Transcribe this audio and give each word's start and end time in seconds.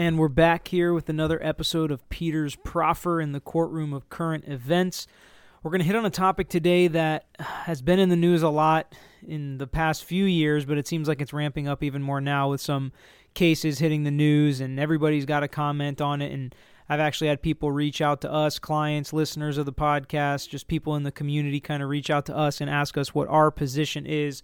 And 0.00 0.18
we're 0.18 0.28
back 0.28 0.68
here 0.68 0.94
with 0.94 1.10
another 1.10 1.38
episode 1.44 1.90
of 1.90 2.08
Peter's 2.08 2.56
Proffer 2.56 3.20
in 3.20 3.32
the 3.32 3.38
courtroom 3.38 3.92
of 3.92 4.08
current 4.08 4.44
events. 4.46 5.06
We're 5.62 5.72
going 5.72 5.82
to 5.82 5.86
hit 5.86 5.94
on 5.94 6.06
a 6.06 6.10
topic 6.10 6.48
today 6.48 6.88
that 6.88 7.26
has 7.38 7.82
been 7.82 7.98
in 7.98 8.08
the 8.08 8.16
news 8.16 8.42
a 8.42 8.48
lot 8.48 8.94
in 9.28 9.58
the 9.58 9.66
past 9.66 10.04
few 10.04 10.24
years, 10.24 10.64
but 10.64 10.78
it 10.78 10.88
seems 10.88 11.06
like 11.06 11.20
it's 11.20 11.34
ramping 11.34 11.68
up 11.68 11.82
even 11.82 12.00
more 12.00 12.18
now 12.18 12.48
with 12.48 12.62
some 12.62 12.92
cases 13.34 13.80
hitting 13.80 14.04
the 14.04 14.10
news, 14.10 14.62
and 14.62 14.80
everybody's 14.80 15.26
got 15.26 15.42
a 15.42 15.48
comment 15.48 16.00
on 16.00 16.22
it. 16.22 16.32
And 16.32 16.54
I've 16.88 16.98
actually 16.98 17.28
had 17.28 17.42
people 17.42 17.70
reach 17.70 18.00
out 18.00 18.22
to 18.22 18.32
us, 18.32 18.58
clients, 18.58 19.12
listeners 19.12 19.58
of 19.58 19.66
the 19.66 19.72
podcast, 19.74 20.48
just 20.48 20.66
people 20.66 20.96
in 20.96 21.02
the 21.02 21.12
community 21.12 21.60
kind 21.60 21.82
of 21.82 21.90
reach 21.90 22.08
out 22.08 22.24
to 22.24 22.34
us 22.34 22.62
and 22.62 22.70
ask 22.70 22.96
us 22.96 23.14
what 23.14 23.28
our 23.28 23.50
position 23.50 24.06
is 24.06 24.42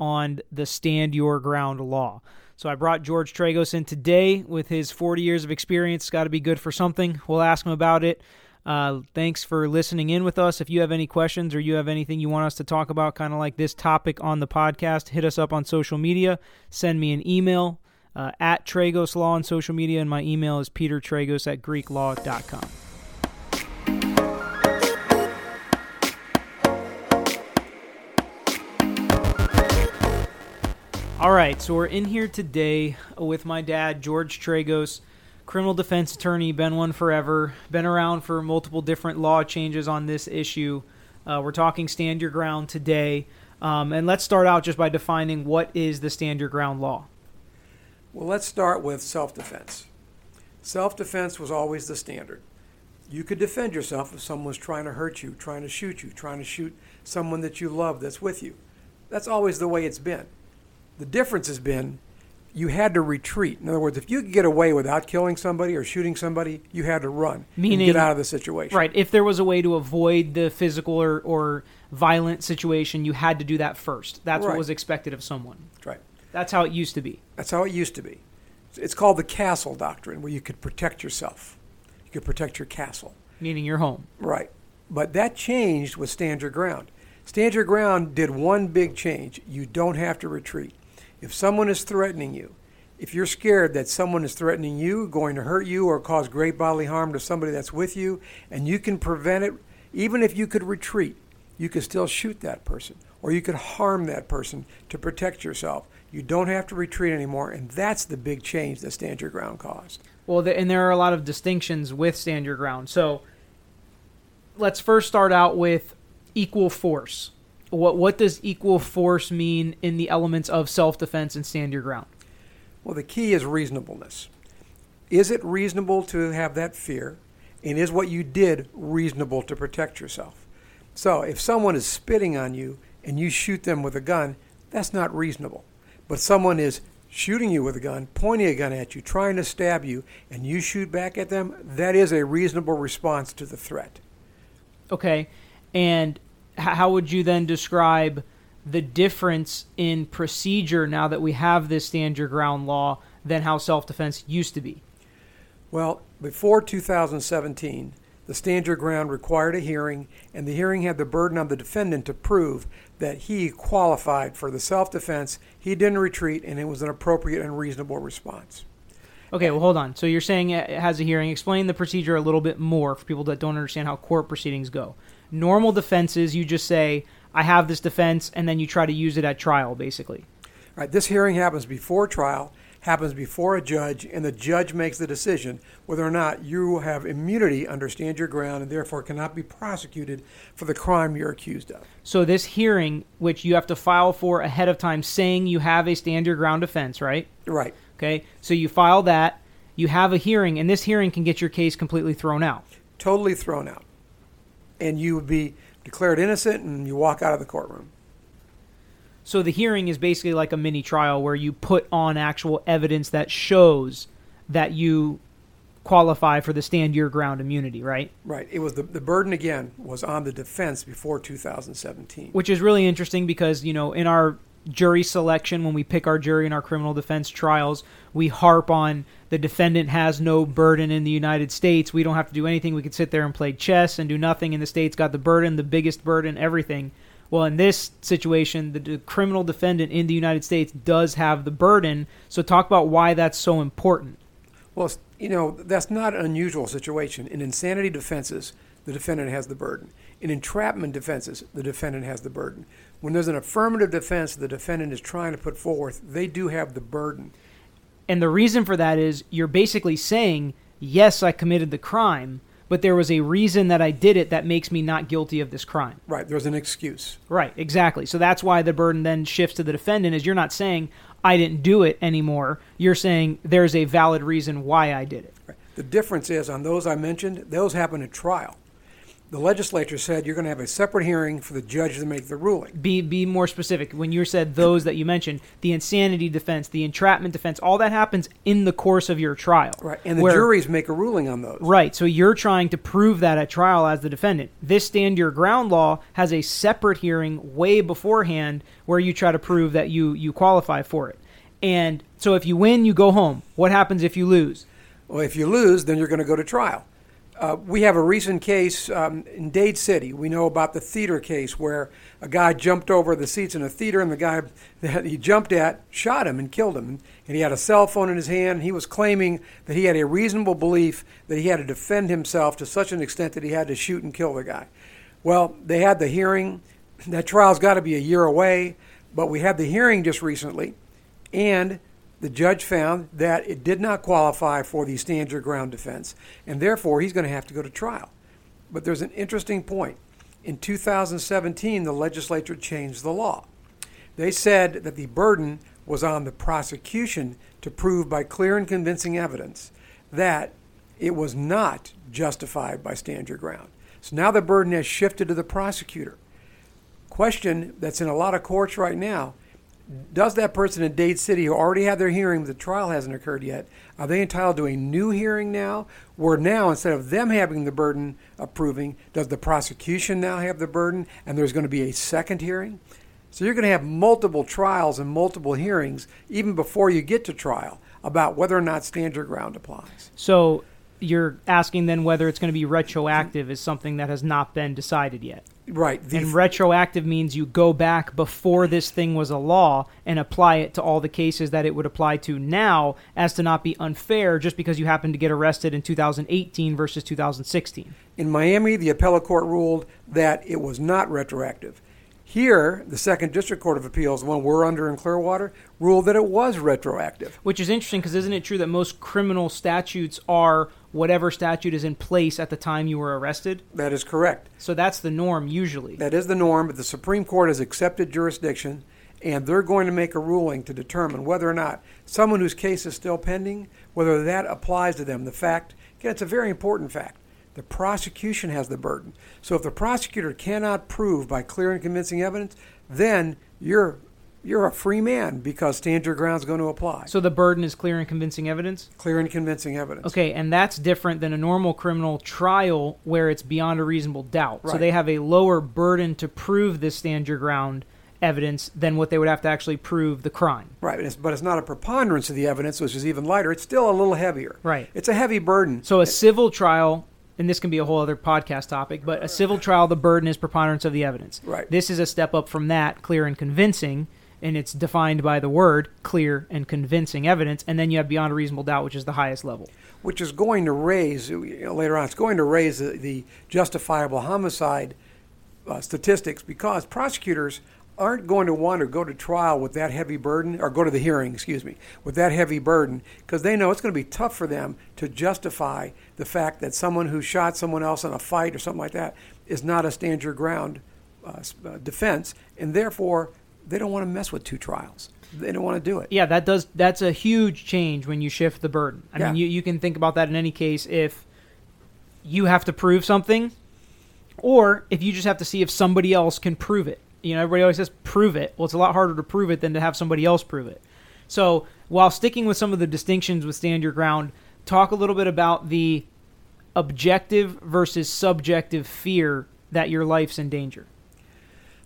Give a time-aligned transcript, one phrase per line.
[0.00, 2.20] on the stand your ground law.
[2.56, 6.04] So I brought George Tragos in today with his 40 years of experience.
[6.04, 7.20] It's got to be good for something.
[7.28, 8.22] We'll ask him about it.
[8.64, 10.60] Uh, thanks for listening in with us.
[10.60, 13.14] If you have any questions or you have anything you want us to talk about,
[13.14, 16.38] kind of like this topic on the podcast, hit us up on social media.
[16.70, 17.78] Send me an email
[18.16, 22.85] uh, at Tragos Law on social media, and my email is petertragos at greeklaw.com.
[31.26, 35.00] All right, so we're in here today with my dad, George Tragos,
[35.44, 40.28] criminal defense attorney, been one forever, been around for multiple different law changes on this
[40.28, 40.84] issue.
[41.26, 43.26] Uh, we're talking stand your ground today.
[43.60, 47.06] Um, and let's start out just by defining what is the stand your ground law.
[48.12, 49.86] Well, let's start with self defense.
[50.62, 52.40] Self defense was always the standard.
[53.10, 56.10] You could defend yourself if someone was trying to hurt you, trying to shoot you,
[56.10, 56.72] trying to shoot
[57.02, 58.54] someone that you love that's with you.
[59.10, 60.28] That's always the way it's been.
[60.98, 61.98] The difference has been
[62.56, 63.60] you had to retreat.
[63.60, 66.84] In other words, if you could get away without killing somebody or shooting somebody, you
[66.84, 68.74] had to run Meaning, and get out of the situation.
[68.74, 68.90] Right.
[68.94, 73.38] If there was a way to avoid the physical or, or violent situation, you had
[73.40, 74.22] to do that first.
[74.24, 74.52] That's Right.
[74.52, 75.58] what was expected of someone.
[75.84, 76.00] Right.
[76.32, 77.20] That's how it used to be.
[77.36, 78.20] That's how it used to be.
[78.76, 81.58] It's called the castle doctrine, where you could protect yourself.
[82.06, 83.14] You could protect your castle.
[83.38, 84.06] Meaning your home.
[84.18, 84.50] Right.
[84.90, 86.90] But that changed with Stand Your Ground.
[87.26, 89.42] Stand Your Ground did one big change.
[89.46, 90.74] You don't have to retreat.
[91.20, 92.54] If someone is threatening you,
[92.98, 96.56] if you're scared that someone is threatening you, going to hurt you, or cause great
[96.56, 99.54] bodily harm to somebody that's with you, and you can prevent it,
[99.92, 101.16] even if you could retreat,
[101.58, 105.86] you could still shoot that person, or you could harm that person to protect yourself.
[106.10, 109.58] You don't have to retreat anymore, and that's the big change that Stand Your Ground
[109.58, 110.00] caused.
[110.26, 112.88] Well, and there are a lot of distinctions with stand your ground.
[112.88, 113.22] So
[114.56, 115.94] let's first start out with
[116.34, 117.30] equal force.
[117.70, 121.82] What what does equal force mean in the elements of self defense and stand your
[121.82, 122.06] ground?
[122.84, 124.28] Well, the key is reasonableness.
[125.10, 127.18] Is it reasonable to have that fear?
[127.64, 130.46] And is what you did reasonable to protect yourself?
[130.94, 134.36] So, if someone is spitting on you and you shoot them with a gun,
[134.70, 135.64] that's not reasonable.
[136.06, 139.44] But someone is shooting you with a gun, pointing a gun at you, trying to
[139.44, 143.56] stab you, and you shoot back at them, that is a reasonable response to the
[143.56, 144.00] threat.
[144.90, 145.28] Okay,
[145.74, 146.20] and
[146.56, 148.22] how would you then describe
[148.64, 153.58] the difference in procedure now that we have this stand your ground law than how
[153.58, 154.82] self defense used to be?
[155.70, 157.92] Well, before 2017,
[158.26, 161.56] the Stand Your Ground required a hearing, and the hearing had the burden on the
[161.56, 162.66] defendant to prove
[162.98, 167.42] that he qualified for the self defense, he didn't retreat, and it was an appropriate
[167.42, 168.64] and reasonable response.
[169.32, 169.94] Okay, well, hold on.
[169.96, 171.30] So you're saying it has a hearing.
[171.30, 174.70] Explain the procedure a little bit more for people that don't understand how court proceedings
[174.70, 174.94] go.
[175.30, 177.04] Normal defenses, you just say,
[177.34, 180.24] I have this defense, and then you try to use it at trial, basically.
[180.44, 180.50] All
[180.82, 185.06] right, this hearing happens before trial, happens before a judge, and the judge makes the
[185.06, 189.42] decision whether or not you have immunity under Stand Your Ground and therefore cannot be
[189.42, 190.22] prosecuted
[190.54, 191.82] for the crime you're accused of.
[192.04, 195.88] So this hearing, which you have to file for ahead of time, saying you have
[195.88, 197.26] a stand your ground defense, right?
[197.46, 197.74] Right.
[197.96, 199.40] Okay, so you file that,
[199.74, 202.64] you have a hearing, and this hearing can get your case completely thrown out.
[202.98, 203.82] Totally thrown out.
[204.80, 205.54] And you would be
[205.84, 207.90] declared innocent and you walk out of the courtroom.
[209.24, 213.10] So the hearing is basically like a mini trial where you put on actual evidence
[213.10, 214.06] that shows
[214.48, 215.18] that you
[215.82, 218.10] qualify for the stand your ground immunity, right?
[218.24, 218.48] Right.
[218.50, 222.30] It was the, the burden again was on the defense before 2017.
[222.32, 224.36] Which is really interesting because, you know, in our
[224.68, 229.04] jury selection, when we pick our jury in our criminal defense trials, we harp on
[229.28, 231.92] the defendant has no burden in the United States.
[231.92, 232.74] We don't have to do anything.
[232.74, 234.54] We could sit there and play chess and do nothing.
[234.54, 236.92] And the state's got the burden, the biggest burden, everything.
[237.28, 241.50] Well, in this situation, the d- criminal defendant in the United States does have the
[241.50, 242.06] burden.
[242.28, 244.20] So, talk about why that's so important.
[244.76, 247.26] Well, you know, that's not an unusual situation.
[247.26, 248.52] In insanity defenses,
[248.84, 249.90] the defendant has the burden.
[250.20, 252.64] In entrapment defenses, the defendant has the burden.
[253.00, 256.74] When there's an affirmative defense the defendant is trying to put forth, they do have
[256.74, 257.32] the burden.
[258.08, 262.82] And the reason for that is you're basically saying, yes, I committed the crime, but
[262.82, 265.64] there was a reason that I did it that makes me not guilty of this
[265.64, 266.00] crime.
[266.06, 266.26] Right.
[266.26, 267.18] There's an excuse.
[267.28, 268.06] Right, exactly.
[268.06, 270.88] So that's why the burden then shifts to the defendant is you're not saying
[271.22, 272.60] I didn't do it anymore.
[272.78, 275.34] You're saying there's a valid reason why I did it.
[275.46, 275.56] Right.
[275.74, 278.56] The difference is on those I mentioned, those happen at trial.
[279.28, 282.28] The legislature said you're going to have a separate hearing for the judge to make
[282.28, 282.78] the ruling.
[282.80, 283.92] Be be more specific.
[283.92, 287.90] When you said those that you mentioned, the insanity defense, the entrapment defense, all that
[287.90, 289.74] happens in the course of your trial.
[289.82, 289.98] Right.
[290.04, 291.58] And the where- juries make a ruling on those.
[291.60, 291.92] Right.
[291.94, 294.50] So you're trying to prove that at trial as the defendant.
[294.62, 299.40] This stand your ground law has a separate hearing way beforehand where you try to
[299.40, 301.18] prove that you you qualify for it.
[301.60, 303.42] And so if you win, you go home.
[303.56, 304.66] What happens if you lose?
[305.08, 306.84] Well, if you lose, then you're going to go to trial.
[307.38, 310.14] Uh, we have a recent case um, in Dade City.
[310.14, 311.90] We know about the theater case where
[312.22, 314.40] a guy jumped over the seats in a theater, and the guy
[314.80, 316.98] that he jumped at shot him and killed him.
[317.26, 318.56] And he had a cell phone in his hand.
[318.56, 322.08] And he was claiming that he had a reasonable belief that he had to defend
[322.08, 324.68] himself to such an extent that he had to shoot and kill the guy.
[325.22, 326.62] Well, they had the hearing.
[327.06, 328.76] That trial's got to be a year away,
[329.14, 330.74] but we had the hearing just recently,
[331.34, 331.80] and
[332.20, 336.14] the judge found that it did not qualify for the stand your ground defense,
[336.46, 338.10] and therefore he's going to have to go to trial.
[338.70, 339.96] But there's an interesting point.
[340.42, 343.46] In 2017, the legislature changed the law.
[344.16, 349.18] They said that the burden was on the prosecution to prove by clear and convincing
[349.18, 349.72] evidence
[350.10, 350.52] that
[350.98, 353.68] it was not justified by stand your ground.
[354.00, 356.16] So now the burden has shifted to the prosecutor.
[357.10, 359.34] Question that's in a lot of courts right now
[360.12, 363.42] does that person in Dade City who already had their hearing, the trial hasn't occurred
[363.42, 363.68] yet,
[363.98, 365.86] are they entitled to a new hearing now?
[366.16, 370.58] Where now, instead of them having the burden of proving, does the prosecution now have
[370.58, 372.80] the burden and there's going to be a second hearing?
[373.30, 377.32] So you're going to have multiple trials and multiple hearings even before you get to
[377.32, 380.10] trial about whether or not stand your ground applies.
[380.16, 380.64] So
[381.00, 384.74] you're asking then whether it's going to be retroactive is something that has not been
[384.74, 385.44] decided yet.
[385.68, 386.02] Right.
[386.02, 390.56] The And retroactive means you go back before this thing was a law and apply
[390.56, 393.76] it to all the cases that it would apply to now as to not be
[393.80, 397.94] unfair just because you happen to get arrested in 2018 versus 2016.
[398.16, 401.82] In Miami, the appellate court ruled that it was not retroactive.
[402.28, 406.16] Here, the Second District Court of Appeals, the one we're under in Clearwater, ruled that
[406.16, 407.36] it was retroactive.
[407.44, 411.84] Which is interesting because isn't it true that most criminal statutes are whatever statute is
[411.84, 413.62] in place at the time you were arrested?
[413.74, 414.48] That is correct.
[414.58, 415.96] So that's the norm usually.
[415.96, 418.84] That is the norm, but the Supreme Court has accepted jurisdiction,
[419.22, 422.86] and they're going to make a ruling to determine whether or not someone whose case
[422.86, 425.24] is still pending, whether that applies to them.
[425.24, 427.18] The fact, again, it's a very important fact.
[427.54, 429.14] The prosecution has the burden.
[429.40, 432.54] So if the prosecutor cannot prove by clear and convincing evidence,
[432.90, 433.98] then you're
[434.46, 437.06] you're a free man because stand your ground is going to apply.
[437.06, 438.88] So the burden is clear and convincing evidence?
[438.96, 440.06] clear and convincing evidence.
[440.06, 444.60] Okay, and that's different than a normal criminal trial where it's beyond a reasonable doubt.
[444.62, 444.72] Right.
[444.72, 447.84] So they have a lower burden to prove this stand your ground
[448.22, 450.70] evidence than what they would have to actually prove the crime.
[450.80, 453.50] Right, it's, but it's not a preponderance of the evidence, which is even lighter.
[453.52, 454.58] It's still a little heavier.
[454.62, 454.88] Right.
[454.94, 455.82] It's a heavy burden.
[455.82, 457.06] So a civil trial,
[457.38, 460.28] and this can be a whole other podcast topic, but a civil trial, the burden
[460.28, 461.40] is preponderance of the evidence.
[461.44, 461.70] Right.
[461.70, 464.06] This is a step up from that, clear and convincing,
[464.46, 468.30] and it's defined by the word clear and convincing evidence, and then you have beyond
[468.30, 469.68] a reasonable doubt, which is the highest level.
[470.02, 472.04] which is going to raise you know, later on.
[472.04, 474.94] It's going to raise the, the justifiable homicide
[475.66, 477.60] uh, statistics because prosecutors
[477.98, 480.92] aren't going to want to go to trial with that heavy burden, or go to
[480.92, 484.04] the hearing, excuse me, with that heavy burden, because they know it's going to be
[484.04, 488.18] tough for them to justify the fact that someone who shot someone else in a
[488.20, 489.16] fight or something like that
[489.48, 490.80] is not a stand your ground
[491.24, 493.30] uh, uh, defense, and therefore
[493.66, 495.10] they don't want to mess with two trials.
[495.32, 496.08] They don't want to do it.
[496.10, 499.02] Yeah, that does that's a huge change when you shift the burden.
[499.12, 499.26] I Yeah.
[499.26, 501.26] mean, you, you can think about that in any case if
[502.24, 503.52] you have to prove something
[504.38, 507.00] or if you just have to see if somebody else can prove it.
[507.22, 508.54] You know, everybody always says prove it.
[508.56, 510.80] Well, it's a lot harder to prove it than to have somebody else prove it.
[511.28, 514.30] So, while sticking with some of the distinctions with stand your ground,
[514.64, 516.04] talk a little bit about the
[516.76, 520.86] objective versus subjective fear that your life's in danger.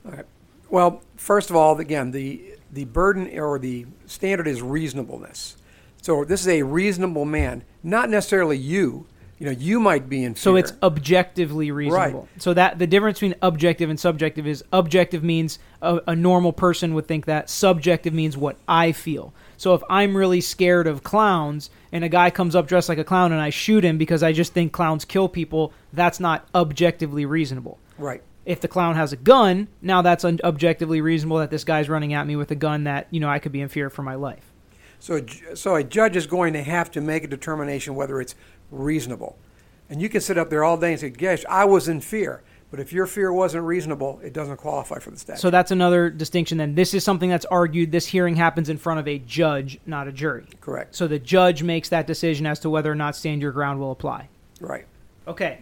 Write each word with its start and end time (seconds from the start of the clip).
All 0.04 0.12
right. 0.12 0.26
Well, 0.70 1.02
first 1.16 1.50
of 1.50 1.56
all, 1.56 1.78
again, 1.78 2.12
the 2.12 2.54
the 2.72 2.84
burden 2.84 3.36
or 3.38 3.58
the 3.58 3.86
standard 4.06 4.46
is 4.46 4.62
reasonableness. 4.62 5.56
So 6.02 6.24
this 6.24 6.40
is 6.40 6.48
a 6.48 6.62
reasonable 6.62 7.24
man, 7.24 7.64
not 7.82 8.08
necessarily 8.08 8.56
you. 8.56 9.06
You 9.38 9.46
know, 9.46 9.52
you 9.52 9.80
might 9.80 10.06
be 10.08 10.22
in 10.22 10.34
fear. 10.34 10.42
So 10.42 10.56
it's 10.56 10.74
objectively 10.82 11.70
reasonable. 11.70 12.28
So 12.38 12.52
that 12.54 12.78
the 12.78 12.86
difference 12.86 13.18
between 13.18 13.36
objective 13.40 13.88
and 13.88 13.98
subjective 13.98 14.46
is 14.46 14.62
objective 14.70 15.24
means 15.24 15.58
a, 15.80 16.00
a 16.08 16.14
normal 16.14 16.52
person 16.52 16.92
would 16.92 17.06
think 17.06 17.24
that. 17.24 17.48
Subjective 17.48 18.12
means 18.12 18.36
what 18.36 18.56
I 18.68 18.92
feel. 18.92 19.32
So 19.56 19.74
if 19.74 19.82
I'm 19.88 20.14
really 20.14 20.42
scared 20.42 20.86
of 20.86 21.02
clowns 21.02 21.70
and 21.90 22.04
a 22.04 22.08
guy 22.10 22.28
comes 22.28 22.54
up 22.54 22.66
dressed 22.68 22.90
like 22.90 22.98
a 22.98 23.04
clown 23.04 23.32
and 23.32 23.40
I 23.40 23.48
shoot 23.48 23.82
him 23.82 23.96
because 23.96 24.22
I 24.22 24.32
just 24.32 24.52
think 24.52 24.72
clowns 24.72 25.06
kill 25.06 25.28
people, 25.28 25.72
that's 25.94 26.20
not 26.20 26.46
objectively 26.54 27.24
reasonable. 27.24 27.78
right. 27.98 28.22
If 28.44 28.60
the 28.60 28.68
clown 28.68 28.94
has 28.96 29.12
a 29.12 29.16
gun, 29.16 29.68
now 29.82 30.02
that's 30.02 30.24
un- 30.24 30.40
objectively 30.42 31.00
reasonable 31.00 31.38
that 31.38 31.50
this 31.50 31.64
guy's 31.64 31.88
running 31.88 32.14
at 32.14 32.26
me 32.26 32.36
with 32.36 32.50
a 32.50 32.54
gun 32.54 32.84
that, 32.84 33.06
you 33.10 33.20
know, 33.20 33.28
I 33.28 33.38
could 33.38 33.52
be 33.52 33.60
in 33.60 33.68
fear 33.68 33.90
for 33.90 34.02
my 34.02 34.14
life. 34.14 34.52
So, 34.98 35.16
a 35.16 35.56
so 35.56 35.76
a 35.76 35.84
judge 35.84 36.16
is 36.16 36.26
going 36.26 36.52
to 36.54 36.62
have 36.62 36.90
to 36.92 37.00
make 37.00 37.24
a 37.24 37.26
determination 37.26 37.94
whether 37.94 38.20
it's 38.20 38.34
reasonable. 38.70 39.38
And 39.88 40.00
you 40.00 40.08
can 40.08 40.20
sit 40.20 40.38
up 40.38 40.50
there 40.50 40.62
all 40.62 40.76
day 40.76 40.92
and 40.92 41.00
say, 41.00 41.10
"Gosh, 41.10 41.44
I 41.48 41.64
was 41.64 41.88
in 41.88 42.00
fear." 42.00 42.42
But 42.70 42.78
if 42.78 42.92
your 42.92 43.06
fear 43.06 43.32
wasn't 43.32 43.64
reasonable, 43.64 44.20
it 44.22 44.32
doesn't 44.32 44.58
qualify 44.58 45.00
for 45.00 45.10
the 45.10 45.18
statute. 45.18 45.40
So 45.40 45.50
that's 45.50 45.72
another 45.72 46.08
distinction. 46.08 46.58
Then 46.58 46.76
this 46.76 46.94
is 46.94 47.02
something 47.02 47.28
that's 47.28 47.46
argued. 47.46 47.90
This 47.90 48.06
hearing 48.06 48.36
happens 48.36 48.68
in 48.68 48.78
front 48.78 49.00
of 49.00 49.08
a 49.08 49.18
judge, 49.18 49.80
not 49.86 50.06
a 50.06 50.12
jury. 50.12 50.46
Correct. 50.60 50.94
So 50.94 51.08
the 51.08 51.18
judge 51.18 51.64
makes 51.64 51.88
that 51.88 52.06
decision 52.06 52.46
as 52.46 52.60
to 52.60 52.70
whether 52.70 52.90
or 52.90 52.94
not 52.94 53.16
stand 53.16 53.42
your 53.42 53.50
ground 53.50 53.80
will 53.80 53.90
apply. 53.90 54.28
Right. 54.60 54.86
Okay. 55.26 55.58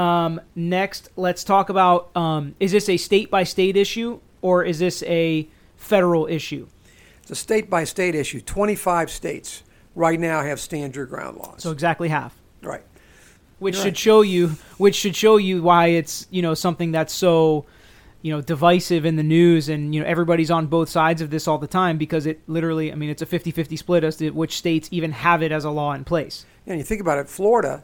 Um, 0.00 0.40
next, 0.54 1.10
let's 1.16 1.44
talk 1.44 1.68
about 1.68 2.14
um, 2.16 2.54
is 2.58 2.72
this 2.72 2.88
a 2.88 2.96
state 2.96 3.30
by 3.30 3.44
state 3.44 3.76
issue 3.76 4.20
or 4.40 4.64
is 4.64 4.78
this 4.78 5.02
a 5.02 5.46
federal 5.76 6.26
issue? 6.26 6.66
It's 7.22 7.30
a 7.30 7.34
state 7.34 7.68
by 7.68 7.84
state 7.84 8.14
issue. 8.14 8.40
25 8.40 9.10
states 9.10 9.62
right 9.94 10.18
now 10.18 10.42
have 10.42 10.58
stand 10.58 10.96
your 10.96 11.04
ground 11.04 11.36
laws. 11.36 11.62
So 11.62 11.70
exactly 11.70 12.08
half. 12.08 12.34
right. 12.62 12.82
which 13.58 13.74
You're 13.74 13.82
should 13.84 13.88
right. 13.88 13.98
show 13.98 14.20
you 14.22 14.48
which 14.78 14.94
should 14.94 15.14
show 15.14 15.36
you 15.36 15.62
why 15.62 15.88
it's 15.88 16.26
you 16.30 16.40
know 16.40 16.54
something 16.54 16.92
that's 16.92 17.12
so 17.12 17.66
you 18.22 18.32
know 18.32 18.40
divisive 18.40 19.04
in 19.04 19.16
the 19.16 19.22
news 19.22 19.68
and 19.68 19.94
you 19.94 20.00
know 20.00 20.06
everybody's 20.06 20.50
on 20.50 20.66
both 20.66 20.88
sides 20.88 21.20
of 21.20 21.28
this 21.28 21.46
all 21.46 21.58
the 21.58 21.66
time 21.66 21.98
because 21.98 22.24
it 22.26 22.40
literally 22.46 22.90
i 22.92 22.94
mean 22.94 23.10
it's 23.10 23.22
a 23.22 23.26
50-50 23.26 23.78
split 23.78 24.04
as 24.04 24.16
to 24.16 24.30
which 24.30 24.56
states 24.56 24.88
even 24.92 25.10
have 25.12 25.42
it 25.42 25.52
as 25.52 25.64
a 25.64 25.70
law 25.70 25.92
in 25.92 26.04
place 26.04 26.46
And 26.66 26.78
you 26.78 26.84
think 26.84 27.00
about 27.00 27.18
it, 27.18 27.28
Florida 27.28 27.82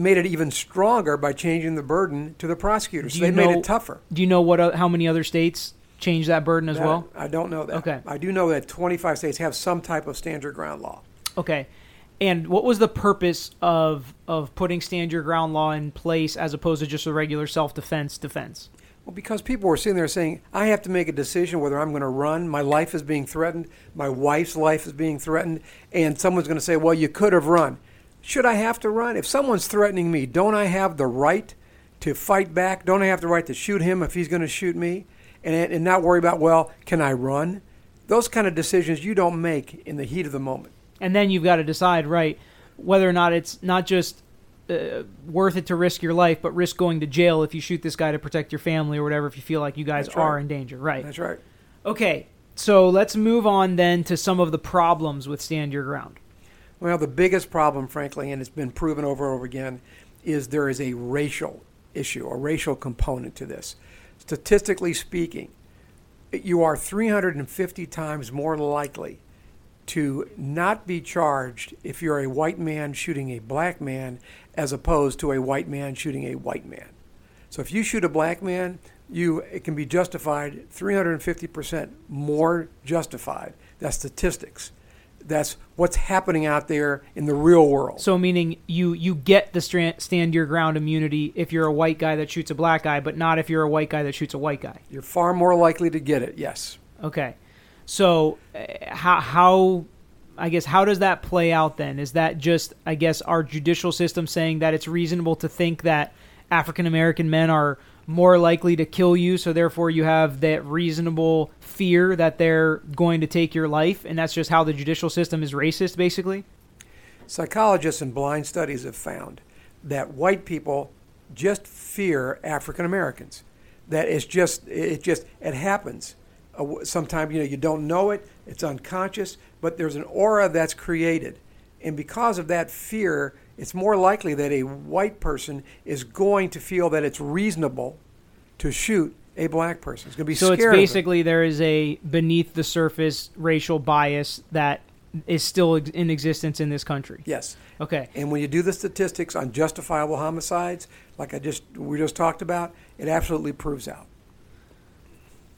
made 0.00 0.16
it 0.16 0.26
even 0.26 0.50
stronger 0.50 1.16
by 1.16 1.32
changing 1.32 1.74
the 1.74 1.82
burden 1.82 2.34
to 2.38 2.46
the 2.46 2.56
prosecutors. 2.56 3.14
So 3.14 3.20
they 3.20 3.26
you 3.26 3.32
made 3.32 3.50
it 3.50 3.64
tougher. 3.64 4.00
do 4.12 4.22
you 4.22 4.26
know 4.28 4.40
what 4.40 4.58
uh, 4.60 4.76
how 4.76 4.88
many 4.88 5.06
other 5.06 5.22
states 5.24 5.74
change 5.98 6.26
that 6.28 6.44
burden 6.44 6.68
as 6.68 6.78
That- 6.78 6.86
well 6.86 7.08
I 7.14 7.28
don't 7.28 7.50
know 7.50 7.64
that. 7.66 7.76
Okay. 7.76 8.00
I 8.06 8.16
do 8.18 8.32
know 8.32 8.48
that 8.48 8.66
25 8.68 9.18
states 9.18 9.38
have 9.38 9.54
some 9.54 9.80
type 9.82 10.06
of 10.06 10.16
stand 10.16 10.42
your 10.42 10.52
ground 10.52 10.80
law. 10.82 11.02
okay 11.36 11.66
and 12.22 12.48
what 12.48 12.64
was 12.64 12.78
the 12.78 12.88
purpose 12.88 13.50
of 13.62 14.14
of 14.26 14.54
putting 14.54 14.80
stand 14.80 15.12
your 15.12 15.22
ground 15.22 15.52
law 15.52 15.72
in 15.72 15.90
place 15.92 16.36
as 16.36 16.54
opposed 16.54 16.80
to 16.80 16.86
just 16.86 17.06
a 17.06 17.12
regular 17.12 17.46
self-defense 17.46 18.16
defense 18.18 18.70
Well, 19.04 19.14
because 19.14 19.40
people 19.42 19.68
were 19.68 19.76
sitting 19.78 19.96
there 19.96 20.08
saying, 20.08 20.40
I 20.52 20.66
have 20.66 20.82
to 20.82 20.90
make 20.90 21.08
a 21.08 21.12
decision 21.12 21.60
whether 21.60 21.78
I'm 21.80 21.90
going 21.90 22.02
to 22.02 22.08
run. 22.26 22.48
My 22.48 22.60
life 22.60 22.94
is 22.94 23.02
being 23.02 23.26
threatened. 23.26 23.66
My 23.94 24.08
wife's 24.10 24.54
life 24.56 24.86
is 24.86 24.92
being 24.92 25.18
threatened. 25.18 25.60
And 25.90 26.18
someone's 26.20 26.46
going 26.48 26.58
to 26.58 26.64
say, 26.70 26.76
Well, 26.76 26.92
you 26.92 27.08
could 27.08 27.32
have 27.32 27.46
run. 27.46 27.78
Should 28.22 28.46
I 28.46 28.54
have 28.54 28.78
to 28.80 28.90
run? 28.90 29.16
If 29.16 29.26
someone's 29.26 29.66
threatening 29.66 30.10
me, 30.10 30.26
don't 30.26 30.54
I 30.54 30.64
have 30.66 30.96
the 30.96 31.06
right 31.06 31.54
to 32.00 32.14
fight 32.14 32.54
back? 32.54 32.84
Don't 32.84 33.02
I 33.02 33.06
have 33.06 33.20
the 33.20 33.28
right 33.28 33.46
to 33.46 33.54
shoot 33.54 33.80
him 33.82 34.02
if 34.02 34.14
he's 34.14 34.28
going 34.28 34.42
to 34.42 34.48
shoot 34.48 34.76
me? 34.76 35.06
And, 35.42 35.72
and 35.72 35.82
not 35.84 36.02
worry 36.02 36.18
about, 36.18 36.38
well, 36.38 36.70
can 36.84 37.00
I 37.00 37.12
run? 37.12 37.62
Those 38.08 38.28
kind 38.28 38.46
of 38.46 38.54
decisions 38.54 39.04
you 39.04 39.14
don't 39.14 39.40
make 39.40 39.82
in 39.86 39.96
the 39.96 40.04
heat 40.04 40.26
of 40.26 40.32
the 40.32 40.40
moment. 40.40 40.74
and 41.00 41.14
then 41.16 41.30
you've 41.30 41.44
got 41.44 41.56
to 41.56 41.64
decide 41.64 42.06
right 42.06 42.38
whether 42.76 43.08
or 43.08 43.12
not 43.12 43.32
it's 43.32 43.62
not 43.62 43.86
just 43.86 44.22
uh, 44.68 45.02
worth 45.26 45.56
it 45.56 45.66
to 45.66 45.74
risk 45.76 46.02
your 46.02 46.12
life 46.12 46.38
but 46.42 46.54
risk 46.54 46.76
going 46.76 47.00
to 47.00 47.06
jail 47.06 47.42
if 47.42 47.54
you 47.54 47.60
shoot 47.60 47.80
this 47.82 47.96
guy 47.96 48.10
to 48.12 48.18
protect 48.18 48.52
your 48.52 48.58
family 48.58 48.98
or 48.98 49.02
whatever 49.02 49.26
if 49.26 49.36
you 49.36 49.42
feel 49.42 49.60
like 49.60 49.76
you 49.78 49.84
guys 49.84 50.06
That's 50.06 50.16
right. 50.16 50.22
are 50.24 50.38
in 50.38 50.46
danger 50.48 50.76
right 50.78 51.04
That's 51.04 51.18
right. 51.18 51.38
okay 51.86 52.26
so 52.54 52.88
let's 52.90 53.16
move 53.16 53.46
on 53.46 53.76
then 53.76 54.02
to 54.04 54.16
some 54.16 54.40
of 54.40 54.50
the 54.52 54.58
problems 54.58 55.26
with 55.28 55.40
stand 55.40 55.72
your 55.72 55.84
ground 55.84 56.18
Well, 56.80 56.96
the 56.96 57.06
biggest 57.06 57.50
problem, 57.50 57.88
frankly, 57.88 58.32
and 58.32 58.40
it's 58.40 58.48
been 58.48 58.72
proven 58.72 59.04
over 59.04 59.26
and 59.26 59.34
over 59.34 59.44
again, 59.44 59.82
is 60.24 60.48
there 60.48 60.68
is 60.68 60.80
a 60.80 60.94
racial 60.94 61.62
issue, 61.92 62.26
a 62.26 62.36
racial 62.36 62.74
component 62.74 63.36
to 63.36 63.44
this. 63.44 63.76
Statistically 64.18 64.94
speaking, 64.94 65.50
you 66.32 66.62
are 66.62 66.78
350 66.78 67.86
times 67.86 68.32
more 68.32 68.56
likely 68.56 69.18
to 69.86 70.30
not 70.38 70.86
be 70.86 71.02
charged 71.02 71.74
if 71.84 72.00
you're 72.00 72.20
a 72.20 72.28
white 72.28 72.58
man 72.58 72.94
shooting 72.94 73.30
a 73.30 73.40
black 73.40 73.80
man 73.80 74.18
as 74.54 74.72
opposed 74.72 75.18
to 75.20 75.32
a 75.32 75.40
white 75.40 75.68
man 75.68 75.94
shooting 75.94 76.24
a 76.24 76.36
white 76.36 76.64
man. 76.64 76.88
So 77.50 77.60
if 77.60 77.72
you 77.72 77.82
shoot 77.82 78.04
a 78.04 78.08
black 78.08 78.40
man, 78.40 78.78
you 79.10 79.40
it 79.40 79.64
can 79.64 79.74
be 79.74 79.84
justified 79.84 80.70
350% 80.70 81.90
more 82.08 82.68
justified. 82.84 83.54
That's 83.80 83.96
statistics. 83.96 84.70
That's 85.24 85.56
what's 85.76 85.96
happening 85.96 86.46
out 86.46 86.68
there 86.68 87.02
in 87.14 87.24
the 87.26 87.34
real 87.34 87.66
world. 87.68 88.00
so 88.00 88.18
meaning 88.18 88.56
you 88.66 88.92
you 88.92 89.14
get 89.14 89.52
the 89.52 89.60
stra- 89.60 89.94
stand 89.98 90.34
your 90.34 90.46
ground 90.46 90.76
immunity 90.76 91.32
if 91.34 91.52
you're 91.52 91.66
a 91.66 91.72
white 91.72 91.98
guy 91.98 92.16
that 92.16 92.30
shoots 92.30 92.50
a 92.50 92.54
black 92.54 92.82
guy 92.82 93.00
but 93.00 93.16
not 93.16 93.38
if 93.38 93.48
you're 93.48 93.62
a 93.62 93.68
white 93.68 93.88
guy 93.90 94.02
that 94.02 94.14
shoots 94.14 94.34
a 94.34 94.38
white 94.38 94.60
guy 94.60 94.78
You're 94.90 95.02
far 95.02 95.32
more 95.32 95.54
likely 95.54 95.90
to 95.90 96.00
get 96.00 96.22
it. 96.22 96.36
Yes. 96.38 96.78
Okay. 97.02 97.34
So 97.86 98.38
uh, 98.54 98.94
how 98.94 99.20
how 99.20 99.84
I 100.36 100.48
guess 100.48 100.64
how 100.64 100.84
does 100.84 101.00
that 101.00 101.22
play 101.22 101.52
out 101.52 101.76
then? 101.76 101.98
Is 101.98 102.12
that 102.12 102.38
just 102.38 102.74
I 102.86 102.94
guess 102.94 103.20
our 103.22 103.42
judicial 103.42 103.92
system 103.92 104.26
saying 104.26 104.60
that 104.60 104.74
it's 104.74 104.88
reasonable 104.88 105.36
to 105.36 105.48
think 105.48 105.82
that 105.82 106.12
African 106.50 106.86
American 106.86 107.30
men 107.30 107.50
are 107.50 107.78
more 108.06 108.38
likely 108.38 108.76
to 108.76 108.84
kill 108.84 109.16
you, 109.16 109.38
so 109.38 109.52
therefore 109.52 109.90
you 109.90 110.04
have 110.04 110.40
that 110.40 110.64
reasonable 110.64 111.50
fear 111.60 112.16
that 112.16 112.38
they're 112.38 112.78
going 112.94 113.20
to 113.20 113.26
take 113.26 113.54
your 113.54 113.68
life, 113.68 114.04
and 114.04 114.18
that's 114.18 114.32
just 114.32 114.50
how 114.50 114.64
the 114.64 114.72
judicial 114.72 115.10
system 115.10 115.42
is 115.42 115.52
racist, 115.52 115.96
basically? 115.96 116.44
Psychologists 117.26 118.02
and 118.02 118.14
blind 118.14 118.46
studies 118.46 118.84
have 118.84 118.96
found 118.96 119.40
that 119.84 120.12
white 120.14 120.44
people 120.44 120.90
just 121.34 121.66
fear 121.66 122.38
African 122.42 122.84
Americans. 122.84 123.44
That 123.88 124.08
it's 124.08 124.24
just 124.24 124.66
it 124.68 125.02
just 125.02 125.24
it 125.40 125.54
happens. 125.54 126.16
Sometimes 126.84 127.32
you 127.32 127.38
know 127.38 127.44
you 127.44 127.56
don't 127.56 127.86
know 127.86 128.10
it; 128.10 128.26
it's 128.46 128.62
unconscious, 128.62 129.36
but 129.60 129.78
there's 129.78 129.96
an 129.96 130.04
aura 130.04 130.48
that's 130.48 130.74
created, 130.74 131.38
and 131.82 131.96
because 131.96 132.38
of 132.38 132.48
that 132.48 132.70
fear, 132.70 133.34
it's 133.60 133.74
more 133.74 133.94
likely 133.94 134.32
that 134.32 134.50
a 134.52 134.62
white 134.62 135.20
person 135.20 135.62
is 135.84 136.02
going 136.02 136.48
to 136.48 136.58
feel 136.58 136.88
that 136.88 137.04
it's 137.04 137.20
reasonable 137.20 137.98
to 138.56 138.72
shoot 138.72 139.14
a 139.36 139.48
black 139.48 139.82
person. 139.82 140.08
It's 140.08 140.16
going 140.16 140.24
to 140.24 140.28
be 140.28 140.34
So 140.34 140.54
it's 140.54 140.64
of 140.64 140.72
it. 140.72 140.76
basically 140.76 141.20
there 141.20 141.44
is 141.44 141.60
a 141.60 141.96
beneath 141.96 142.54
the 142.54 142.64
surface 142.64 143.28
racial 143.36 143.78
bias 143.78 144.42
that 144.50 144.80
is 145.26 145.42
still 145.42 145.74
in 145.74 146.08
existence 146.08 146.58
in 146.58 146.70
this 146.70 146.84
country. 146.84 147.22
yes. 147.26 147.56
Okay. 147.82 148.08
And 148.14 148.30
when 148.30 148.40
you 148.40 148.48
do 148.48 148.62
the 148.62 148.72
statistics 148.72 149.36
on 149.36 149.52
justifiable 149.52 150.16
homicides, 150.16 150.88
like 151.18 151.34
I 151.34 151.38
just 151.38 151.62
we 151.76 151.98
just 151.98 152.16
talked 152.16 152.40
about, 152.40 152.74
it 152.96 153.08
absolutely 153.08 153.52
proves 153.52 153.88
out. 153.88 154.06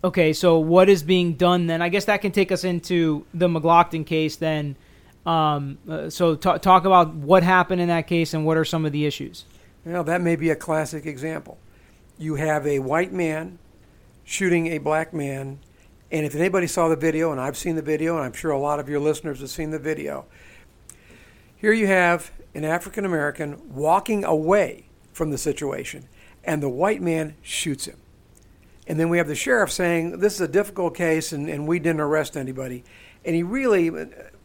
Okay, 0.05 0.33
so 0.33 0.59
what 0.59 0.89
is 0.89 1.05
being 1.05 1.35
done 1.35 1.67
then? 1.69 1.81
I 1.81 1.89
guess 1.89 2.07
that 2.07 2.21
can 2.21 2.33
take 2.33 2.51
us 2.51 2.65
into 2.65 3.25
the 3.33 3.47
McGlockton 3.47 4.05
case 4.05 4.35
then. 4.37 4.75
Um, 5.25 5.79
uh, 5.89 6.11
so 6.11 6.35
ta 6.35 6.59
talk 6.59 6.85
about 6.85 7.15
what 7.15 7.43
happened 7.43 7.81
in 7.81 7.89
that 7.89 8.07
case 8.07 8.35
and 8.35 8.45
what 8.45 8.57
are 8.57 8.65
some 8.65 8.85
of 8.85 8.93
the 8.93 9.07
issues. 9.07 9.45
Well, 9.85 10.05
that 10.05 10.21
may 10.21 10.37
be 10.37 10.51
a 10.51 10.57
classic 10.57 11.07
example. 11.07 11.59
You 12.19 12.37
have 12.37 12.67
a 12.67 12.81
white 12.81 13.13
man 13.13 13.59
shooting 14.25 14.69
a 14.69 14.79
black 14.79 15.13
man, 15.13 15.59
and 16.11 16.27
if 16.27 16.35
anybody 16.35 16.67
saw 16.67 16.89
the 16.89 16.97
video, 16.97 17.33
and 17.33 17.41
I've 17.41 17.57
seen 17.57 17.77
the 17.77 17.83
video, 17.83 18.17
and 18.17 18.25
I'm 18.25 18.33
sure 18.33 18.51
a 18.51 18.59
lot 18.59 18.79
of 18.79 18.89
your 18.89 19.01
listeners 19.01 19.41
have 19.41 19.51
seen 19.51 19.71
the 19.71 19.79
video, 19.79 20.27
here 21.57 21.73
you 21.73 21.87
have 21.87 22.33
an 22.55 22.65
African 22.65 23.05
American 23.05 23.61
walking 23.73 24.25
away 24.25 24.87
from 25.13 25.31
the 25.31 25.39
situation, 25.39 26.09
and 26.45 26.63
the 26.63 26.69
white 26.69 27.01
man 27.01 27.35
shoots 27.43 27.87
him. 27.87 27.97
And 28.87 28.99
then 28.99 29.09
we 29.09 29.19
have 29.19 29.29
the 29.29 29.35
sheriff 29.35 29.71
saying, 29.71 30.19
This 30.19 30.35
is 30.35 30.41
a 30.41 30.49
difficult 30.49 30.97
case, 30.97 31.33
and, 31.33 31.49
and 31.49 31.67
we 31.67 31.79
didn't 31.79 32.01
arrest 32.01 32.37
anybody. 32.37 32.85
And 33.25 33.37
he 33.37 33.43
really, 33.43 33.91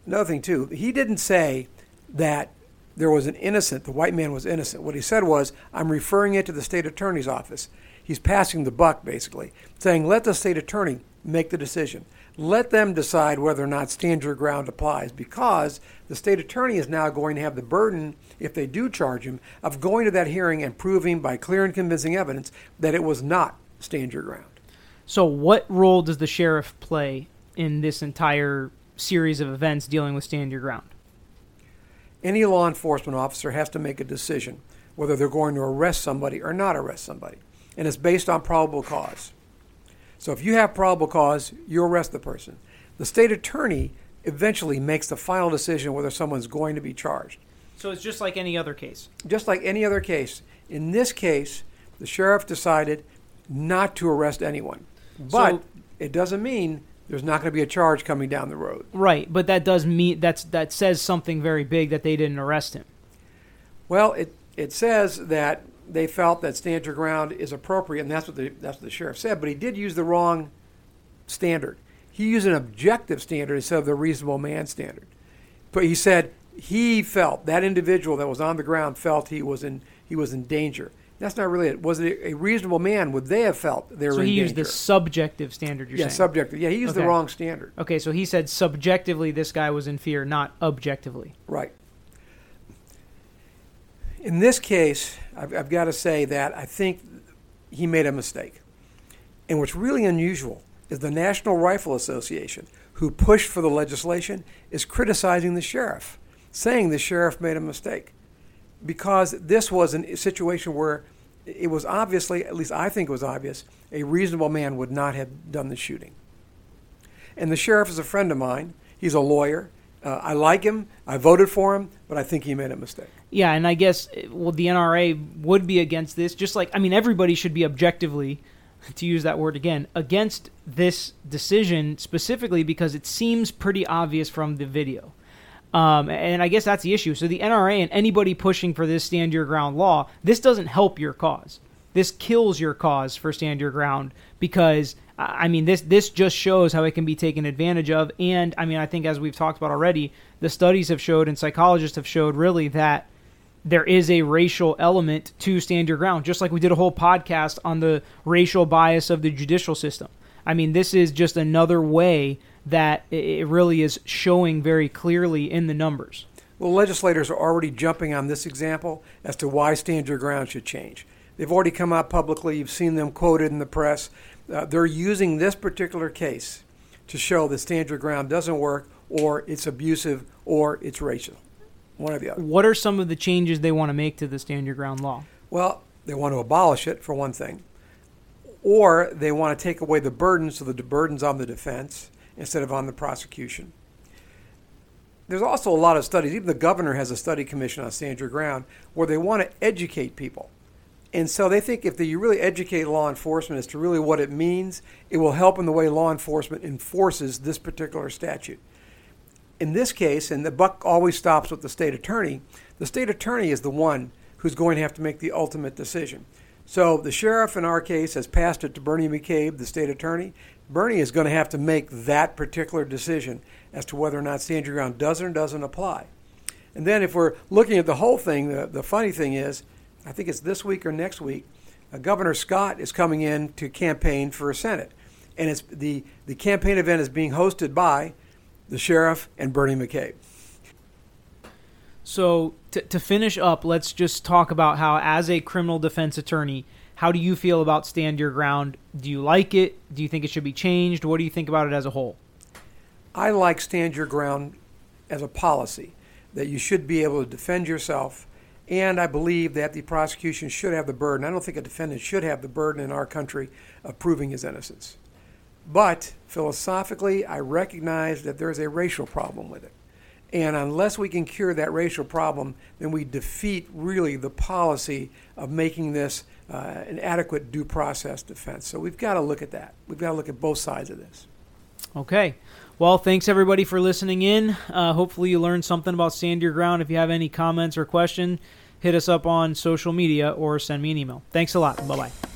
another 0.07 0.25
thing 0.25 0.41
too, 0.41 0.65
he 0.67 0.91
didn't 0.91 1.17
say 1.17 1.67
that 2.09 2.51
there 2.95 3.11
was 3.11 3.27
an 3.27 3.35
innocent, 3.35 3.83
the 3.83 3.91
white 3.91 4.15
man 4.15 4.31
was 4.31 4.45
innocent. 4.45 4.81
What 4.81 4.95
he 4.95 5.01
said 5.01 5.23
was, 5.23 5.53
I'm 5.71 5.91
referring 5.91 6.33
it 6.33 6.47
to 6.47 6.51
the 6.51 6.63
state 6.63 6.87
attorney's 6.87 7.27
office. 7.27 7.69
He's 8.03 8.17
passing 8.17 8.63
the 8.63 8.71
buck, 8.71 9.05
basically, 9.05 9.53
saying, 9.77 10.07
Let 10.07 10.23
the 10.23 10.33
state 10.33 10.57
attorney 10.57 11.01
make 11.23 11.51
the 11.51 11.57
decision. 11.57 12.05
Let 12.37 12.69
them 12.69 12.93
decide 12.93 13.37
whether 13.37 13.63
or 13.63 13.67
not 13.67 13.91
stand 13.91 14.23
your 14.23 14.33
ground 14.33 14.69
applies 14.69 15.11
because 15.11 15.79
the 16.07 16.15
state 16.15 16.39
attorney 16.39 16.77
is 16.77 16.87
now 16.87 17.09
going 17.09 17.35
to 17.35 17.41
have 17.41 17.55
the 17.55 17.61
burden, 17.61 18.15
if 18.39 18.53
they 18.53 18.65
do 18.65 18.89
charge 18.89 19.25
him, 19.25 19.39
of 19.61 19.81
going 19.81 20.05
to 20.05 20.11
that 20.11 20.27
hearing 20.27 20.63
and 20.63 20.77
proving 20.77 21.19
by 21.19 21.37
clear 21.37 21.65
and 21.65 21.73
convincing 21.73 22.15
evidence 22.15 22.51
that 22.79 22.95
it 22.95 23.03
was 23.03 23.21
not 23.21 23.57
stand 23.79 24.13
your 24.13 24.23
ground. 24.23 24.45
So 25.05 25.25
what 25.25 25.65
role 25.69 26.01
does 26.01 26.17
the 26.17 26.27
sheriff 26.27 26.73
play 26.79 27.27
in 27.55 27.81
this 27.81 28.01
entire 28.01 28.71
series 28.97 29.39
of 29.39 29.49
events 29.49 29.87
dealing 29.87 30.13
with 30.15 30.23
stand 30.23 30.51
your 30.51 30.61
ground? 30.61 30.89
Any 32.23 32.45
law 32.45 32.67
enforcement 32.67 33.15
officer 33.17 33.51
has 33.51 33.69
to 33.69 33.79
make 33.79 33.99
a 33.99 34.03
decision 34.03 34.61
whether 34.95 35.15
they're 35.15 35.29
going 35.29 35.55
to 35.55 35.61
arrest 35.61 36.01
somebody 36.01 36.41
or 36.41 36.51
not 36.51 36.75
arrest 36.75 37.05
somebody. 37.05 37.37
And 37.77 37.87
it's 37.87 37.97
based 37.97 38.27
on 38.27 38.41
probable 38.41 38.81
cause. 38.81 39.31
So 40.17 40.31
if 40.31 40.43
you 40.43 40.55
have 40.55 40.73
probable 40.73 41.07
cause, 41.07 41.53
you 41.67 41.83
arrest 41.83 42.11
the 42.11 42.19
person. 42.19 42.57
The 42.97 43.05
state 43.05 43.31
attorney 43.31 43.91
eventually 44.23 44.79
makes 44.79 45.07
the 45.07 45.15
final 45.15 45.51
decision 45.51 45.93
whether 45.93 46.09
someone's 46.09 46.47
going 46.47 46.73
to 46.73 46.81
be 46.81 46.93
charged. 46.93 47.39
So 47.77 47.91
it's 47.91 48.01
just 48.01 48.19
like 48.19 48.35
any 48.37 48.57
other 48.57 48.73
case. 48.73 49.09
Just 49.27 49.47
like 49.47 49.61
any 49.63 49.85
other 49.85 50.01
case. 50.01 50.41
In 50.67 50.91
this 50.91 51.11
case, 51.11 51.63
the 51.99 52.07
sheriff 52.07 52.47
decided 52.47 53.05
not 53.47 53.95
to 53.97 54.09
arrest 54.09 54.41
anyone. 54.41 54.87
But 55.19 55.51
So- 55.51 55.63
it 55.99 56.11
doesn't 56.11 56.41
mean 56.41 56.81
there's 57.09 57.23
not 57.23 57.41
going 57.41 57.51
to 57.51 57.55
be 57.55 57.61
a 57.61 57.67
charge 57.67 58.03
coming 58.03 58.29
down 58.29 58.49
the 58.49 58.57
road. 58.57 58.85
Right, 58.93 59.31
but 59.31 59.47
that 59.47 59.63
does 59.63 59.85
mean 59.85 60.19
that's 60.19 60.43
that 60.45 60.73
says 60.73 61.01
something 61.01 61.41
very 61.41 61.63
big 61.63 61.89
that 61.89 62.03
they 62.03 62.15
didn't 62.15 62.39
arrest 62.39 62.73
him. 62.73 62.85
Well, 63.87 64.13
it 64.13 64.33
it 64.55 64.73
says 64.73 65.27
that 65.27 65.63
they 65.89 66.07
felt 66.07 66.41
that 66.41 66.57
stand 66.57 66.85
your 66.85 66.95
ground 66.95 67.31
is 67.31 67.53
appropriate, 67.53 68.01
and 68.01 68.11
that's 68.11 68.27
what 68.27 68.35
the 68.35 68.49
that's 68.49 68.77
what 68.77 68.83
the 68.83 68.89
sheriff 68.89 69.17
said. 69.17 69.39
But 69.39 69.49
he 69.49 69.55
did 69.55 69.77
use 69.77 69.95
the 69.95 70.03
wrong 70.03 70.51
standard. 71.27 71.77
He 72.11 72.29
used 72.29 72.47
an 72.47 72.53
objective 72.53 73.21
standard 73.21 73.55
instead 73.55 73.79
of 73.79 73.85
the 73.85 73.95
reasonable 73.95 74.39
man 74.39 74.65
standard. 74.67 75.07
But 75.71 75.83
he 75.83 75.95
said 75.95 76.33
he 76.59 77.03
felt 77.03 77.45
that 77.45 77.63
individual 77.63 78.17
that 78.17 78.27
was 78.27 78.41
on 78.41 78.57
the 78.57 78.63
ground 78.63 78.97
felt 78.97 79.29
he 79.29 79.41
was 79.41 79.63
in 79.63 79.81
he 80.03 80.15
was 80.15 80.33
in 80.33 80.45
danger. 80.45 80.91
That's 81.19 81.35
not 81.35 81.49
really 81.49 81.69
it. 81.69 81.81
Was 81.81 81.99
it 81.99 82.19
a 82.23 82.35
reasonable 82.35 82.77
man? 82.79 83.11
Would 83.11 83.25
they 83.25 83.41
have 83.41 83.57
felt 83.57 83.89
they 83.89 84.07
were 84.07 84.13
So 84.13 84.21
he 84.21 84.27
danger? 84.35 84.41
used 84.43 84.55
the 84.55 84.65
subjective 84.65 85.51
standard. 85.53 85.89
You're 85.89 85.97
yeah, 85.97 86.05
saying. 86.05 86.15
subjective. 86.15 86.59
Yeah, 86.59 86.69
he 86.69 86.77
used 86.77 86.91
Okay. 86.91 87.01
the 87.01 87.07
wrong 87.07 87.27
standard. 87.27 87.73
okay, 87.79 87.97
so 87.97 88.11
he 88.11 88.23
said 88.23 88.49
subjectively 88.49 89.31
this 89.31 89.51
guy 89.51 89.71
was 89.71 89.87
in 89.87 89.97
fear, 89.97 90.25
not 90.25 90.55
objectively. 90.61 91.33
Right. 91.47 91.71
In 94.21 94.39
this 94.39 94.59
case, 94.59 95.17
I've, 95.35 95.53
I've 95.53 95.69
got 95.69 95.85
to 95.85 95.93
say 95.93 96.25
that 96.25 96.55
I 96.57 96.65
think 96.65 96.99
he 97.71 97.87
made 97.87 98.05
a 98.05 98.11
mistake. 98.11 98.61
And 99.49 99.59
what's 99.59 99.75
really 99.75 100.05
unusual 100.05 100.63
is 100.89 100.99
the 100.99 101.11
National 101.11 101.57
Rifle 101.57 101.95
Association, 101.95 102.67
who 102.93 103.11
pushed 103.11 103.49
for 103.49 103.61
the 103.61 103.69
legislation, 103.69 104.43
is 104.71 104.85
criticizing 104.85 105.53
the 105.55 105.61
sheriff, 105.61 106.17
saying 106.51 106.89
the 106.89 106.97
sheriff 106.97 107.39
made 107.39 107.57
a 107.57 107.61
mistake. 107.61 108.13
Because 108.85 109.31
this 109.31 109.71
was 109.71 109.93
a 109.93 110.15
situation 110.15 110.73
where 110.73 111.03
it 111.45 111.67
was 111.67 111.85
obviously, 111.85 112.45
at 112.45 112.55
least 112.55 112.71
I 112.71 112.89
think 112.89 113.09
it 113.09 113.11
was 113.11 113.23
obvious, 113.23 113.63
a 113.91 114.03
reasonable 114.03 114.49
man 114.49 114.77
would 114.77 114.91
not 114.91 115.15
have 115.15 115.51
done 115.51 115.69
the 115.69 115.75
shooting. 115.75 116.11
And 117.35 117.51
the 117.51 117.55
sheriff 117.55 117.89
is 117.89 117.99
a 117.99 118.03
friend 118.03 118.31
of 118.31 118.37
mine. 118.37 118.73
He's 118.97 119.13
a 119.13 119.19
lawyer. 119.19 119.69
Uh, 120.03 120.19
I 120.21 120.33
like 120.33 120.63
him. 120.63 120.87
I 121.05 121.17
voted 121.17 121.49
for 121.49 121.75
him, 121.75 121.89
but 122.07 122.17
I 122.17 122.23
think 122.23 122.43
he 122.43 122.55
made 122.55 122.71
a 122.71 122.75
mistake. 122.75 123.09
Yeah, 123.29 123.51
and 123.53 123.67
I 123.67 123.73
guess 123.73 124.07
well, 124.29 124.51
the 124.51 124.67
NRA 124.67 125.41
would 125.41 125.67
be 125.67 125.79
against 125.79 126.15
this. 126.15 126.35
Just 126.35 126.55
like 126.55 126.69
I 126.73 126.79
mean, 126.79 126.93
everybody 126.93 127.35
should 127.35 127.53
be 127.53 127.65
objectively, 127.65 128.39
to 128.95 129.05
use 129.05 129.23
that 129.23 129.37
word 129.37 129.55
again, 129.55 129.87
against 129.95 130.49
this 130.65 131.13
decision 131.27 131.97
specifically 131.97 132.63
because 132.63 132.95
it 132.95 133.05
seems 133.05 133.51
pretty 133.51 133.85
obvious 133.85 134.29
from 134.29 134.57
the 134.57 134.65
video. 134.65 135.13
Um, 135.73 136.09
and 136.09 136.41
I 136.41 136.47
guess 136.47 136.63
that's 136.63 136.83
the 136.83 136.93
issue. 136.93 137.13
So 137.13 137.27
the 137.27 137.39
NRA 137.39 137.81
and 137.81 137.91
anybody 137.91 138.33
pushing 138.33 138.73
for 138.73 138.87
this 138.87 139.03
stand 139.03 139.33
your 139.33 139.45
ground 139.45 139.77
law, 139.77 140.09
this 140.23 140.39
doesn't 140.39 140.67
help 140.67 140.99
your 140.99 141.13
cause. 141.13 141.59
This 141.93 142.11
kills 142.11 142.59
your 142.59 142.73
cause 142.73 143.15
for 143.15 143.33
stand 143.33 143.59
your 143.59 143.71
ground 143.71 144.13
because 144.39 144.95
I 145.17 145.47
mean 145.47 145.65
this 145.65 145.81
this 145.81 146.09
just 146.09 146.35
shows 146.35 146.71
how 146.71 146.83
it 146.83 146.91
can 146.91 147.05
be 147.05 147.15
taken 147.15 147.45
advantage 147.45 147.89
of. 147.89 148.11
And 148.19 148.53
I 148.57 148.65
mean 148.65 148.77
I 148.77 148.85
think 148.85 149.05
as 149.05 149.19
we've 149.19 149.35
talked 149.35 149.57
about 149.57 149.71
already, 149.71 150.13
the 150.39 150.49
studies 150.49 150.89
have 150.89 151.01
showed 151.01 151.27
and 151.27 151.37
psychologists 151.37 151.95
have 151.95 152.07
showed 152.07 152.35
really 152.35 152.67
that 152.69 153.09
there 153.65 153.83
is 153.83 154.09
a 154.09 154.21
racial 154.21 154.75
element 154.79 155.33
to 155.39 155.59
stand 155.59 155.89
your 155.89 155.97
ground, 155.97 156.23
just 156.23 156.39
like 156.39 156.51
we 156.51 156.59
did 156.59 156.71
a 156.71 156.75
whole 156.75 156.91
podcast 156.91 157.59
on 157.65 157.79
the 157.79 158.01
racial 158.23 158.65
bias 158.65 159.09
of 159.09 159.21
the 159.21 159.31
judicial 159.31 159.75
system. 159.75 160.07
I 160.47 160.53
mean, 160.53 160.71
this 160.71 160.93
is 160.93 161.11
just 161.11 161.35
another 161.35 161.81
way 161.81 162.39
that 162.65 163.03
it 163.11 163.45
really 163.47 163.81
is 163.81 163.99
showing 164.05 164.63
very 164.63 164.87
clearly 164.87 165.51
in 165.51 165.67
the 165.67 165.73
numbers. 165.73 166.25
Well, 166.57 166.73
legislators 166.73 167.29
are 167.29 167.37
already 167.37 167.69
jumping 167.69 168.13
on 168.13 168.27
this 168.27 168.45
example 168.45 169.03
as 169.25 169.35
to 169.37 169.47
why 169.49 169.73
stand 169.73 170.07
your 170.07 170.17
ground 170.17 170.47
should 170.47 170.63
change. 170.63 171.05
They've 171.35 171.51
already 171.51 171.71
come 171.71 171.91
out 171.91 172.09
publicly. 172.09 172.57
You've 172.57 172.71
seen 172.71 172.95
them 172.95 173.11
quoted 173.11 173.51
in 173.51 173.59
the 173.59 173.65
press. 173.65 174.09
Uh, 174.51 174.63
they're 174.63 174.85
using 174.85 175.37
this 175.37 175.53
particular 175.53 176.09
case 176.09 176.63
to 177.07 177.17
show 177.17 177.49
that 177.49 177.57
stand 177.57 177.89
your 177.89 177.99
ground 177.99 178.29
doesn't 178.29 178.57
work, 178.57 178.89
or 179.09 179.43
it's 179.47 179.67
abusive, 179.67 180.25
or 180.45 180.79
it's 180.81 181.01
racial. 181.01 181.35
One 181.97 182.13
or 182.13 182.19
the 182.19 182.29
other. 182.29 182.41
What 182.41 182.65
are 182.65 182.73
some 182.73 183.01
of 183.01 183.09
the 183.09 183.17
changes 183.17 183.59
they 183.59 183.71
want 183.73 183.89
to 183.89 183.93
make 183.93 184.15
to 184.17 184.27
the 184.27 184.39
stand 184.39 184.65
your 184.65 184.75
ground 184.75 185.01
law? 185.01 185.25
Well, 185.49 185.83
they 186.05 186.13
want 186.13 186.33
to 186.33 186.39
abolish 186.39 186.87
it, 186.87 187.03
for 187.03 187.13
one 187.13 187.33
thing, 187.33 187.63
or 188.63 189.09
they 189.13 189.31
want 189.31 189.57
to 189.57 189.63
take 189.63 189.81
away 189.81 189.99
the 189.99 190.11
burden 190.11 190.51
so 190.51 190.65
the 190.65 190.73
burden's 190.83 191.23
on 191.23 191.37
the 191.37 191.45
defense 191.45 192.11
instead 192.35 192.63
of 192.63 192.71
on 192.71 192.85
the 192.85 192.93
prosecution. 192.93 193.73
There's 195.27 195.41
also 195.41 195.71
a 195.71 195.75
lot 195.75 195.97
of 195.97 196.05
studies, 196.05 196.33
even 196.33 196.47
the 196.47 196.53
governor 196.53 196.93
has 196.93 197.11
a 197.11 197.17
study 197.17 197.43
commission 197.43 197.83
on 197.83 197.91
Your 198.17 198.29
Ground, 198.29 198.65
where 198.93 199.07
they 199.07 199.17
want 199.17 199.41
to 199.41 199.63
educate 199.63 200.15
people. 200.15 200.49
And 201.13 201.29
so 201.29 201.49
they 201.49 201.59
think 201.59 201.83
if 201.83 201.99
you 201.99 202.19
really 202.19 202.39
educate 202.39 202.85
law 202.85 203.09
enforcement 203.09 203.59
as 203.59 203.67
to 203.67 203.77
really 203.77 203.99
what 203.99 204.19
it 204.19 204.31
means, 204.31 204.81
it 205.09 205.17
will 205.17 205.33
help 205.33 205.59
in 205.59 205.65
the 205.65 205.71
way 205.71 205.89
law 205.89 206.11
enforcement 206.11 206.63
enforces 206.63 207.39
this 207.39 207.57
particular 207.57 208.09
statute 208.09 208.59
in 209.59 209.73
this 209.73 209.91
case, 209.91 210.31
and 210.31 210.45
the 210.45 210.51
buck 210.51 210.83
always 210.85 211.17
stops 211.17 211.49
with 211.49 211.61
the 211.61 211.69
state 211.69 211.93
attorney, 211.93 212.41
the 212.79 212.85
state 212.85 213.09
attorney 213.09 213.49
is 213.49 213.61
the 213.61 213.69
one 213.69 214.11
who's 214.37 214.55
going 214.55 214.75
to 214.75 214.81
have 214.81 214.93
to 214.93 215.01
make 215.01 215.19
the 215.19 215.31
ultimate 215.31 215.75
decision. 215.75 216.25
So 216.69 216.97
the 216.97 217.13
sheriff 217.13 217.55
in 217.55 217.63
our 217.63 217.79
case 217.79 218.15
has 218.15 218.27
passed 218.27 218.61
it 218.65 218.75
to 218.75 218.81
Bernie 218.81 219.07
McCabe, 219.07 219.57
the 219.57 219.65
state 219.65 219.89
attorney. 219.89 220.33
Bernie 220.69 220.99
is 220.99 221.11
going 221.11 221.23
to 221.23 221.31
have 221.31 221.47
to 221.49 221.57
make 221.57 221.89
that 221.89 222.35
particular 222.35 222.83
decision 222.83 223.41
as 223.71 223.85
to 223.85 223.95
whether 223.95 224.19
or 224.19 224.21
not 224.21 224.41
stand 224.41 224.65
your 224.65 224.75
ground 224.75 224.97
does 224.97 225.21
or 225.21 225.29
doesn't 225.29 225.63
apply. 225.63 226.07
And 226.75 226.85
then 226.85 227.03
if 227.03 227.15
we're 227.15 227.35
looking 227.49 227.77
at 227.77 227.85
the 227.85 227.95
whole 227.95 228.17
thing, 228.17 228.49
the, 228.49 228.67
the 228.67 228.83
funny 228.83 229.13
thing 229.13 229.33
is, 229.33 229.63
I 230.05 230.11
think 230.11 230.27
it's 230.27 230.41
this 230.41 230.65
week 230.65 230.85
or 230.85 230.91
next 230.91 231.21
week, 231.21 231.45
uh, 231.93 231.99
Governor 231.99 232.33
Scott 232.33 232.81
is 232.81 232.91
coming 232.91 233.21
in 233.21 233.53
to 233.53 233.69
campaign 233.69 234.29
for 234.29 234.49
a 234.49 234.55
Senate. 234.55 234.91
And 235.37 235.49
it's 235.49 235.61
the, 235.61 236.03
the 236.25 236.35
campaign 236.35 236.77
event 236.77 236.99
is 236.99 237.07
being 237.07 237.31
hosted 237.31 237.73
by 237.73 238.13
the 238.67 238.77
sheriff 238.77 239.29
and 239.37 239.53
Bernie 239.53 239.75
McCabe. 239.75 240.15
So 242.07 242.53
to, 242.71 242.79
to 242.79 243.01
finish 243.01 243.37
up, 243.37 243.65
let's 243.65 243.91
just 243.91 244.23
talk 244.23 244.49
about 244.49 244.77
how, 244.77 244.97
as 245.03 245.29
a 245.29 245.41
criminal 245.41 245.77
defense 245.77 246.17
attorney, 246.17 246.63
how 246.95 247.11
do 247.11 247.19
you 247.19 247.35
feel 247.35 247.61
about 247.61 247.85
stand 247.85 248.17
your 248.17 248.31
ground? 248.31 248.77
Do 248.95 249.11
you 249.11 249.21
like 249.21 249.53
it? 249.53 249.77
Do 249.93 250.01
you 250.01 250.07
think 250.07 250.23
it 250.23 250.29
should 250.29 250.45
be 250.45 250.53
changed? 250.53 251.03
What 251.03 251.17
do 251.17 251.25
you 251.25 251.29
think 251.29 251.49
about 251.49 251.67
it 251.67 251.73
as 251.73 251.85
a 251.85 251.89
whole? 251.89 252.15
I 253.13 253.31
like 253.31 253.59
stand 253.59 253.97
your 253.97 254.05
ground 254.05 254.53
as 255.09 255.21
a 255.21 255.27
policy 255.27 255.95
that 256.33 256.47
you 256.47 256.57
should 256.57 256.87
be 256.87 257.03
able 257.03 257.25
to 257.25 257.29
defend 257.29 257.67
yourself. 257.67 258.25
And 258.69 259.01
I 259.01 259.07
believe 259.07 259.53
that 259.55 259.73
the 259.73 259.81
prosecution 259.81 260.47
should 260.47 260.73
have 260.73 260.87
the 260.87 260.93
burden. 260.93 261.25
I 261.25 261.29
don't 261.29 261.43
think 261.43 261.57
a 261.57 261.61
defendant 261.61 261.99
should 261.99 262.23
have 262.23 262.41
the 262.41 262.47
burden 262.47 262.81
in 262.81 262.89
our 262.89 263.05
country 263.05 263.49
of 263.83 263.99
proving 263.99 264.29
his 264.29 264.45
innocence. 264.45 264.95
But 265.69 266.13
philosophically, 266.25 267.25
I 267.25 267.41
recognize 267.41 268.23
that 268.23 268.37
there's 268.37 268.59
a 268.59 268.69
racial 268.69 269.07
problem 269.07 269.49
with 269.49 269.65
it. 269.65 269.73
And 270.33 270.55
unless 270.55 270.97
we 270.97 271.07
can 271.07 271.23
cure 271.25 271.53
that 271.53 271.71
racial 271.71 272.03
problem, 272.03 272.55
then 272.79 272.91
we 272.91 273.05
defeat 273.05 273.69
really 273.73 274.17
the 274.17 274.29
policy 274.29 275.09
of 275.37 275.49
making 275.49 275.93
this 275.93 276.25
uh, 276.49 276.83
an 276.87 276.99
adequate 276.99 277.51
due 277.51 277.65
process 277.65 278.23
defense. 278.23 278.67
So 278.67 278.79
we've 278.79 278.97
got 278.97 279.13
to 279.13 279.21
look 279.21 279.41
at 279.41 279.51
that. 279.51 279.73
We've 279.87 279.97
got 279.97 280.09
to 280.09 280.15
look 280.15 280.29
at 280.29 280.39
both 280.39 280.57
sides 280.57 280.89
of 280.89 280.97
this. 280.97 281.27
Okay. 281.95 282.35
Well, 282.79 282.97
thanks 282.97 283.27
everybody 283.27 283.63
for 283.63 283.79
listening 283.79 284.21
in. 284.21 284.51
Uh, 284.69 284.93
hopefully, 284.93 285.31
you 285.31 285.39
learned 285.39 285.65
something 285.65 285.93
about 285.93 286.13
Stand 286.13 286.41
Your 286.41 286.51
Ground. 286.51 286.81
If 286.81 286.89
you 286.89 286.97
have 286.97 287.09
any 287.09 287.29
comments 287.29 287.77
or 287.77 287.85
question, 287.85 288.39
hit 288.79 288.93
us 288.95 289.09
up 289.09 289.25
on 289.25 289.55
social 289.55 289.93
media 289.93 290.31
or 290.31 290.59
send 290.59 290.83
me 290.83 290.91
an 290.91 290.97
email. 290.97 291.23
Thanks 291.31 291.55
a 291.55 291.59
lot. 291.59 291.77
Bye 291.87 291.95
bye. 291.95 292.26